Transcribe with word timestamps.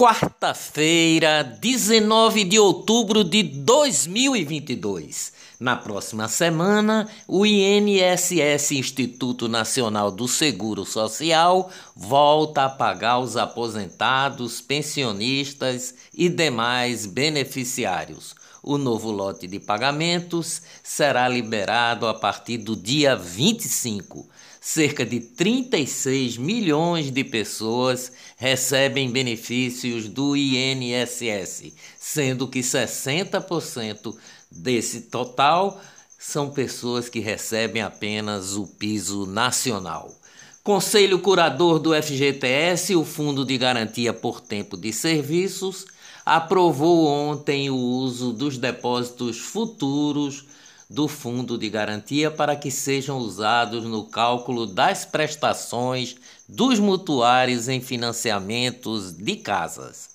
quarta-feira, 0.00 1.44
19 1.44 2.44
de 2.44 2.58
outubro 2.58 3.22
de 3.22 3.42
2022. 3.42 5.30
Na 5.60 5.76
próxima 5.76 6.26
semana, 6.26 7.06
o 7.28 7.44
INSS, 7.44 8.70
Instituto 8.70 9.46
Nacional 9.46 10.10
do 10.10 10.26
Seguro 10.26 10.86
Social, 10.86 11.70
volta 11.94 12.64
a 12.64 12.70
pagar 12.70 13.18
os 13.18 13.36
aposentados, 13.36 14.62
pensionistas 14.62 15.94
e 16.14 16.30
demais 16.30 17.04
beneficiários. 17.04 18.39
O 18.62 18.76
novo 18.76 19.10
lote 19.10 19.46
de 19.46 19.58
pagamentos 19.58 20.62
será 20.82 21.28
liberado 21.28 22.06
a 22.06 22.14
partir 22.14 22.58
do 22.58 22.76
dia 22.76 23.16
25 23.16 24.28
cerca 24.60 25.06
de 25.06 25.20
36 25.20 26.36
milhões 26.36 27.10
de 27.10 27.24
pessoas 27.24 28.12
recebem 28.36 29.10
benefícios 29.10 30.06
do 30.06 30.36
INSS, 30.36 31.72
sendo 31.98 32.46
que 32.46 32.60
60% 32.60 34.14
desse 34.50 35.02
total 35.02 35.80
são 36.18 36.50
pessoas 36.50 37.08
que 37.08 37.20
recebem 37.20 37.80
apenas 37.80 38.54
o 38.54 38.66
piso 38.66 39.24
nacional. 39.24 40.14
Conselho 40.62 41.20
Curador 41.20 41.78
do 41.78 41.94
FGTS, 41.94 42.94
o 42.94 43.02
Fundo 43.02 43.46
de 43.46 43.56
Garantia 43.56 44.12
por 44.12 44.42
Tempo 44.42 44.76
de 44.76 44.92
Serviços, 44.92 45.86
aprovou 46.24 47.06
ontem 47.06 47.70
o 47.70 47.76
uso 47.76 48.32
dos 48.32 48.58
depósitos 48.58 49.38
futuros 49.38 50.44
do 50.88 51.06
Fundo 51.06 51.56
de 51.56 51.70
Garantia 51.70 52.30
para 52.30 52.56
que 52.56 52.70
sejam 52.70 53.18
usados 53.18 53.84
no 53.84 54.04
cálculo 54.04 54.66
das 54.66 55.04
prestações 55.04 56.16
dos 56.48 56.80
mutuários 56.80 57.68
em 57.68 57.80
financiamentos 57.80 59.12
de 59.12 59.36
casas. 59.36 60.10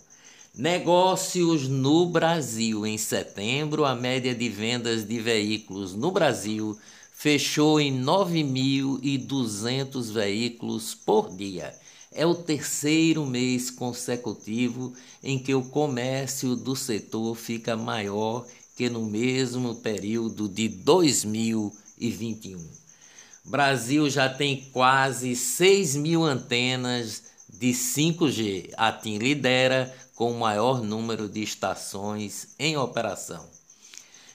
Negócios 0.54 1.66
no 1.68 2.06
Brasil. 2.06 2.84
Em 2.84 2.98
setembro, 2.98 3.84
a 3.84 3.94
média 3.94 4.34
de 4.34 4.48
vendas 4.48 5.06
de 5.06 5.20
veículos 5.20 5.94
no 5.94 6.10
Brasil 6.10 6.76
fechou 7.12 7.80
em 7.80 8.02
9.200 8.02 10.12
veículos 10.12 10.92
por 10.94 11.30
dia 11.34 11.72
é 12.14 12.26
o 12.26 12.34
terceiro 12.34 13.24
mês 13.26 13.70
consecutivo 13.70 14.92
em 15.22 15.38
que 15.38 15.54
o 15.54 15.64
comércio 15.64 16.56
do 16.56 16.74
setor 16.76 17.34
fica 17.34 17.76
maior 17.76 18.46
que 18.76 18.88
no 18.88 19.04
mesmo 19.04 19.76
período 19.76 20.48
de 20.48 20.68
2021. 20.68 22.58
Brasil 23.44 24.08
já 24.08 24.28
tem 24.28 24.68
quase 24.72 25.34
6 25.34 25.96
mil 25.96 26.24
antenas 26.24 27.24
de 27.48 27.70
5G. 27.70 28.70
A 28.76 28.92
TIM 28.92 29.18
lidera 29.18 29.92
com 30.14 30.32
o 30.32 30.38
maior 30.38 30.80
número 30.82 31.28
de 31.28 31.42
estações 31.42 32.54
em 32.58 32.76
operação. 32.76 33.44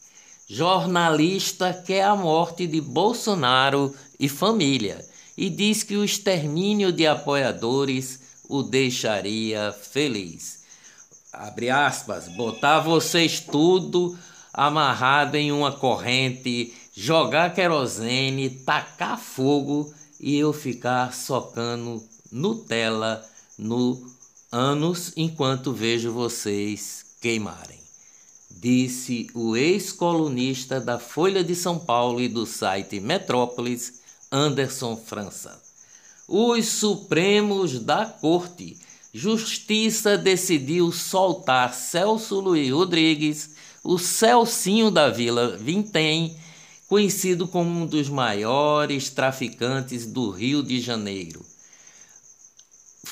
Jornalista 0.51 1.72
quer 1.72 2.06
a 2.06 2.16
morte 2.16 2.66
de 2.66 2.81
Bolsonaro 2.81 3.94
e 4.19 4.28
família 4.28 5.06
e 5.38 5.48
diz 5.48 5.84
que 5.84 5.96
o 5.96 6.04
extermínio 6.04 6.92
de 6.92 7.06
apoiadores 7.06 8.19
o 8.50 8.63
deixaria 8.63 9.72
feliz. 9.72 10.63
Abre 11.31 11.69
aspas, 11.69 12.28
botar 12.30 12.80
vocês 12.80 13.40
tudo 13.40 14.18
amarrado 14.51 15.36
em 15.36 15.51
uma 15.51 15.72
corrente, 15.72 16.74
jogar 16.98 17.54
querosene, 17.54 18.50
tacar 18.50 19.19
fogo 19.19 19.94
e 20.19 20.36
eu 20.36 20.51
ficar 20.51 21.13
socando 21.13 22.04
Nutella 22.31 23.24
no 23.56 24.04
anos 24.51 25.13
enquanto 25.16 25.72
vejo 25.72 26.12
vocês 26.12 27.06
queimarem 27.22 27.88
disse 28.50 29.30
o 29.34 29.56
ex-colunista 29.56 30.80
da 30.80 31.00
Folha 31.00 31.44
de 31.44 31.56
São 31.56 31.78
Paulo 31.78 32.19
e 32.19 32.28
do 32.28 32.46
site 32.46 33.00
Metrópolis, 33.00 34.01
Anderson 34.31 34.96
França. 34.96 35.62
Os 36.28 36.68
Supremos 36.68 37.80
da 37.80 38.06
Corte, 38.06 38.78
Justiça 39.13 40.18
decidiu 40.18 40.92
soltar 40.92 41.74
Celso 41.74 42.40
Luiz 42.40 42.72
Rodrigues, 42.72 43.51
o 43.84 43.98
Celcinho 43.98 44.92
da 44.92 45.10
Vila 45.10 45.57
Vintém, 45.57 46.38
conhecido 46.88 47.48
como 47.48 47.69
um 47.69 47.86
dos 47.86 48.10
maiores 48.10 49.10
traficantes 49.10 50.06
do 50.06 50.30
Rio 50.30 50.62
de 50.62 50.80
Janeiro 50.80 51.44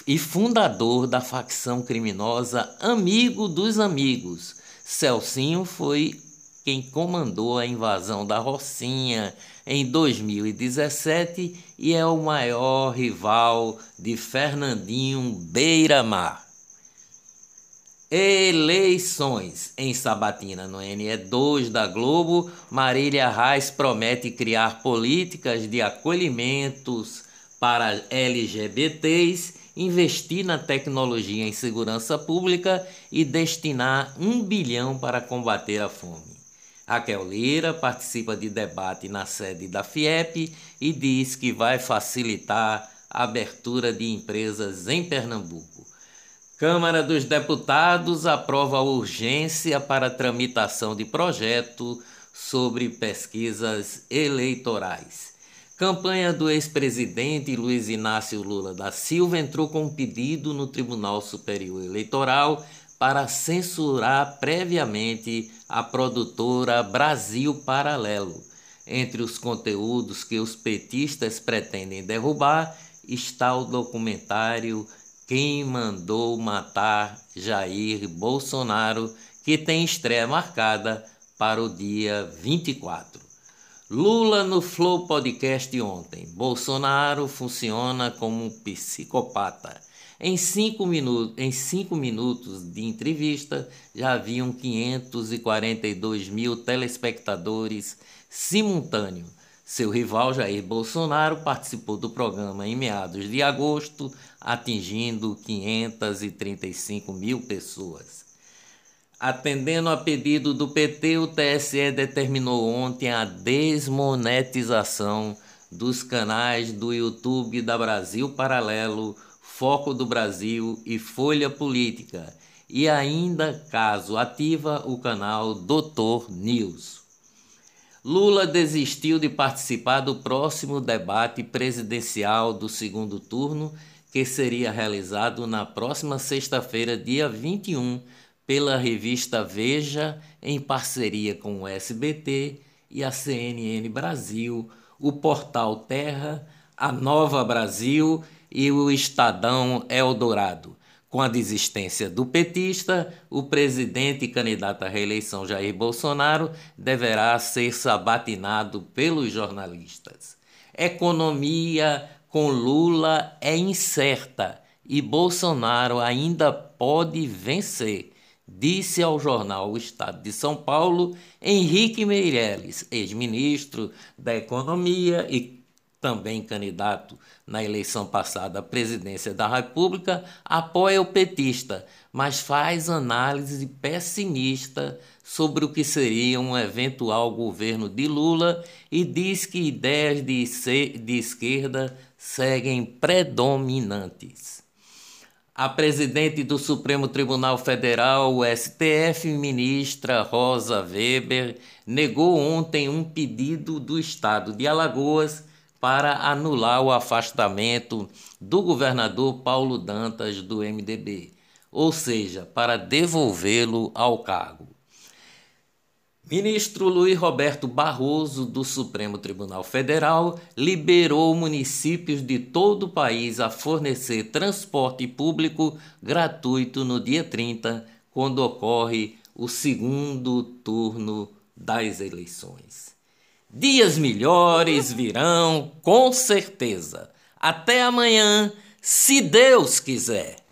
e 0.05 0.17
fundador 0.17 1.07
da 1.07 1.21
facção 1.21 1.81
criminosa 1.81 2.75
Amigo 2.79 3.47
dos 3.47 3.79
Amigos, 3.79 4.55
Celcinho 4.89 5.65
foi 5.65 6.17
quem 6.63 6.81
comandou 6.81 7.59
a 7.59 7.65
invasão 7.65 8.25
da 8.25 8.39
Rocinha 8.39 9.35
em 9.65 9.85
2017 9.85 11.61
e 11.77 11.93
é 11.93 12.05
o 12.05 12.15
maior 12.23 12.91
rival 12.91 13.77
de 13.99 14.15
Fernandinho 14.15 15.21
Beira-Mar. 15.51 16.47
Eleições. 18.09 19.73
Em 19.77 19.93
Sabatina, 19.93 20.69
no 20.69 20.77
NE2 20.77 21.69
da 21.69 21.85
Globo, 21.85 22.49
Marília 22.71 23.29
Reis 23.29 23.69
promete 23.69 24.31
criar 24.31 24.81
políticas 24.81 25.69
de 25.69 25.81
acolhimentos 25.81 27.25
para 27.59 28.05
LGBTs 28.09 29.66
investir 29.77 30.43
na 30.43 30.57
tecnologia 30.57 31.47
em 31.47 31.53
segurança 31.53 32.17
pública 32.17 32.85
e 33.11 33.23
destinar 33.23 34.15
um 34.19 34.41
bilhão 34.41 34.97
para 34.97 35.21
combater 35.21 35.81
a 35.81 35.87
fome. 35.87 36.37
Raquel 36.87 37.27
Lira 37.27 37.73
participa 37.73 38.35
de 38.35 38.49
debate 38.49 39.09
na 39.09 39.25
sede 39.25 39.67
da 39.67 39.83
FIEP 39.83 40.55
e 40.79 40.93
diz 40.93 41.35
que 41.35 41.51
vai 41.51 41.77
facilitar 41.77 42.89
a 43.09 43.23
abertura 43.23 43.91
de 43.91 44.09
empresas 44.09 44.87
em 44.87 45.03
Pernambuco. 45.03 45.85
Câmara 46.57 47.03
dos 47.03 47.23
Deputados 47.23 48.25
aprova 48.25 48.81
urgência 48.81 49.79
para 49.79 50.09
tramitação 50.09 50.95
de 50.95 51.05
projeto 51.05 52.01
sobre 52.33 52.89
pesquisas 52.89 54.05
eleitorais. 54.09 55.36
Campanha 55.77 56.33
do 56.33 56.49
ex-presidente 56.49 57.55
Luiz 57.55 57.87
Inácio 57.87 58.41
Lula 58.41 58.73
da 58.73 58.91
Silva 58.91 59.37
entrou 59.37 59.69
com 59.69 59.83
um 59.83 59.93
pedido 59.93 60.51
no 60.51 60.65
Tribunal 60.65 61.21
Superior 61.21 61.83
Eleitoral 61.83 62.65
para 62.97 63.27
censurar 63.27 64.39
previamente 64.39 65.51
a 65.69 65.83
produtora 65.83 66.81
Brasil 66.81 67.53
Paralelo. 67.53 68.43
Entre 68.87 69.21
os 69.21 69.37
conteúdos 69.37 70.23
que 70.23 70.39
os 70.39 70.55
petistas 70.55 71.39
pretendem 71.39 72.03
derrubar 72.03 72.75
está 73.07 73.55
o 73.55 73.63
documentário 73.63 74.87
Quem 75.27 75.63
Mandou 75.63 76.35
Matar 76.39 77.21
Jair 77.35 78.09
Bolsonaro, 78.09 79.13
que 79.43 79.59
tem 79.59 79.85
estreia 79.85 80.25
marcada 80.25 81.05
para 81.37 81.61
o 81.61 81.69
dia 81.69 82.23
24. 82.41 83.26
Lula 83.89 84.43
no 84.43 84.59
Flow 84.61 85.07
Podcast 85.07 85.79
ontem. 85.79 86.27
Bolsonaro 86.33 87.25
funciona 87.25 88.11
como 88.11 88.43
um 88.43 88.49
psicopata. 88.49 89.79
Em 90.19 90.35
cinco, 90.35 90.85
minutos, 90.85 91.33
em 91.37 91.53
cinco 91.53 91.95
minutos 91.95 92.69
de 92.69 92.83
entrevista, 92.83 93.69
já 93.95 94.11
haviam 94.11 94.51
542 94.51 96.27
mil 96.27 96.57
telespectadores 96.57 97.97
simultâneos. 98.29 99.29
Seu 99.63 99.89
rival 99.89 100.33
Jair 100.33 100.63
Bolsonaro 100.63 101.37
participou 101.37 101.95
do 101.95 102.09
programa 102.09 102.67
em 102.67 102.75
meados 102.75 103.29
de 103.29 103.41
agosto, 103.41 104.11
atingindo 104.41 105.37
535 105.45 107.13
mil 107.13 107.39
pessoas. 107.39 108.26
Atendendo 109.19 109.89
a 109.89 109.97
pedido 109.97 110.53
do 110.53 110.67
PT, 110.67 111.17
o 111.17 111.25
TSE 111.25 111.91
determinou 111.91 112.69
ontem 112.69 113.11
a 113.11 113.25
desmonetização 113.25 115.35
dos 115.71 116.03
canais 116.03 116.71
do 116.71 116.93
YouTube 116.93 117.63
da 117.63 117.75
Brasil 117.75 118.29
Paralelo, 118.29 119.15
Foco 119.41 119.91
do 119.91 120.05
Brasil 120.05 120.79
e 120.85 120.99
Folha 120.99 121.49
Política, 121.49 122.31
e 122.69 122.87
ainda, 122.87 123.65
caso 123.71 124.17
ativa, 124.17 124.83
o 124.85 124.99
canal 124.99 125.55
Doutor 125.55 126.29
News. 126.29 127.01
Lula 128.05 128.45
desistiu 128.45 129.17
de 129.17 129.29
participar 129.29 130.01
do 130.01 130.17
próximo 130.17 130.79
debate 130.79 131.41
presidencial 131.41 132.53
do 132.53 132.69
segundo 132.69 133.19
turno, 133.19 133.73
que 134.13 134.23
seria 134.23 134.71
realizado 134.71 135.47
na 135.47 135.65
próxima 135.65 136.19
sexta-feira, 136.19 136.95
dia 136.95 137.27
21 137.27 137.99
pela 138.47 138.77
revista 138.77 139.43
Veja, 139.43 140.21
em 140.41 140.57
parceria 140.57 141.35
com 141.35 141.63
o 141.63 141.67
SBT 141.67 142.61
e 142.89 143.03
a 143.03 143.11
CNN 143.11 143.89
Brasil, 143.89 144.69
o 144.97 145.11
portal 145.11 145.81
Terra, 145.81 146.47
a 146.77 146.89
Nova 146.89 147.43
Brasil 147.43 148.23
e 148.49 148.71
o 148.71 148.89
Estadão 148.89 149.85
Eldorado. 149.89 150.77
Com 151.09 151.21
a 151.21 151.27
desistência 151.27 152.09
do 152.09 152.25
petista, 152.25 153.13
o 153.29 153.43
presidente 153.43 154.25
e 154.25 154.27
candidato 154.29 154.83
à 154.83 154.87
reeleição 154.87 155.45
Jair 155.45 155.73
Bolsonaro 155.73 156.51
deverá 156.77 157.37
ser 157.39 157.73
sabatinado 157.73 158.81
pelos 158.93 159.31
jornalistas. 159.31 160.37
Economia 160.77 162.09
com 162.29 162.49
Lula 162.49 163.37
é 163.41 163.57
incerta 163.57 164.61
e 164.85 165.01
Bolsonaro 165.01 165.99
ainda 165.99 166.53
pode 166.53 167.25
vencer 167.25 168.13
disse 168.47 169.03
ao 169.03 169.19
jornal 169.19 169.71
O 169.71 169.77
Estado 169.77 170.21
de 170.21 170.31
São 170.31 170.55
Paulo 170.55 171.15
Henrique 171.41 172.05
Meirelles, 172.05 172.87
ex-ministro 172.89 173.91
da 174.17 174.35
Economia 174.35 175.27
e 175.29 175.57
também 175.99 176.41
candidato 176.43 177.17
na 177.45 177.63
eleição 177.63 178.05
passada 178.05 178.59
à 178.59 178.61
presidência 178.61 179.33
da 179.33 179.47
República, 179.47 180.23
apoia 180.45 181.01
o 181.01 181.05
petista, 181.05 181.85
mas 182.13 182.39
faz 182.39 182.89
análise 182.89 183.65
pessimista 183.65 184.99
sobre 185.23 185.65
o 185.65 185.71
que 185.73 185.83
seria 185.83 186.39
um 186.39 186.57
eventual 186.57 187.31
governo 187.31 187.89
de 187.89 188.07
Lula 188.07 188.63
e 188.91 189.03
diz 189.03 189.45
que 189.45 189.59
ideias 189.59 190.21
de, 190.21 190.97
de 190.97 191.17
esquerda 191.17 191.97
seguem 192.17 192.85
predominantes. 192.85 194.66
A 195.59 195.67
presidente 195.67 196.43
do 196.43 196.59
Supremo 196.59 197.07
Tribunal 197.07 197.57
Federal, 197.57 198.31
o 198.31 198.45
STF, 198.45 199.27
ministra 199.29 200.21
Rosa 200.21 200.83
Weber, 200.83 201.57
negou 201.83 202.37
ontem 202.37 202.87
um 202.87 203.03
pedido 203.03 203.79
do 203.79 203.97
Estado 203.97 204.53
de 204.53 204.67
Alagoas 204.67 205.45
para 205.81 206.13
anular 206.29 206.83
o 206.83 206.91
afastamento 206.91 208.07
do 208.39 208.61
governador 208.61 209.39
Paulo 209.39 209.79
Dantas 209.79 210.43
do 210.43 210.57
MDB, 210.57 211.33
ou 211.71 211.91
seja, 211.91 212.45
para 212.45 212.77
devolvê-lo 212.77 213.91
ao 213.95 214.19
cargo. 214.19 214.76
Ministro 216.29 216.89
Luiz 216.89 217.17
Roberto 217.17 217.69
Barroso, 217.69 218.45
do 218.45 218.61
Supremo 218.61 219.17
Tribunal 219.17 219.63
Federal, 219.63 220.37
liberou 220.57 221.33
municípios 221.33 222.21
de 222.21 222.37
todo 222.37 222.83
o 222.83 222.89
país 222.89 223.39
a 223.39 223.49
fornecer 223.49 224.25
transporte 224.25 225.07
público 225.07 225.79
gratuito 226.03 226.83
no 226.83 226.99
dia 226.99 227.23
30, 227.23 227.85
quando 228.11 228.39
ocorre 228.39 229.15
o 229.33 229.47
segundo 229.47 230.43
turno 230.43 231.29
das 231.55 232.01
eleições. 232.01 232.93
Dias 233.49 233.97
melhores 233.97 234.91
virão, 234.91 235.71
com 235.81 236.11
certeza. 236.11 237.09
Até 237.39 237.83
amanhã, 237.83 238.51
se 238.81 239.21
Deus 239.21 239.79
quiser. 239.79 240.46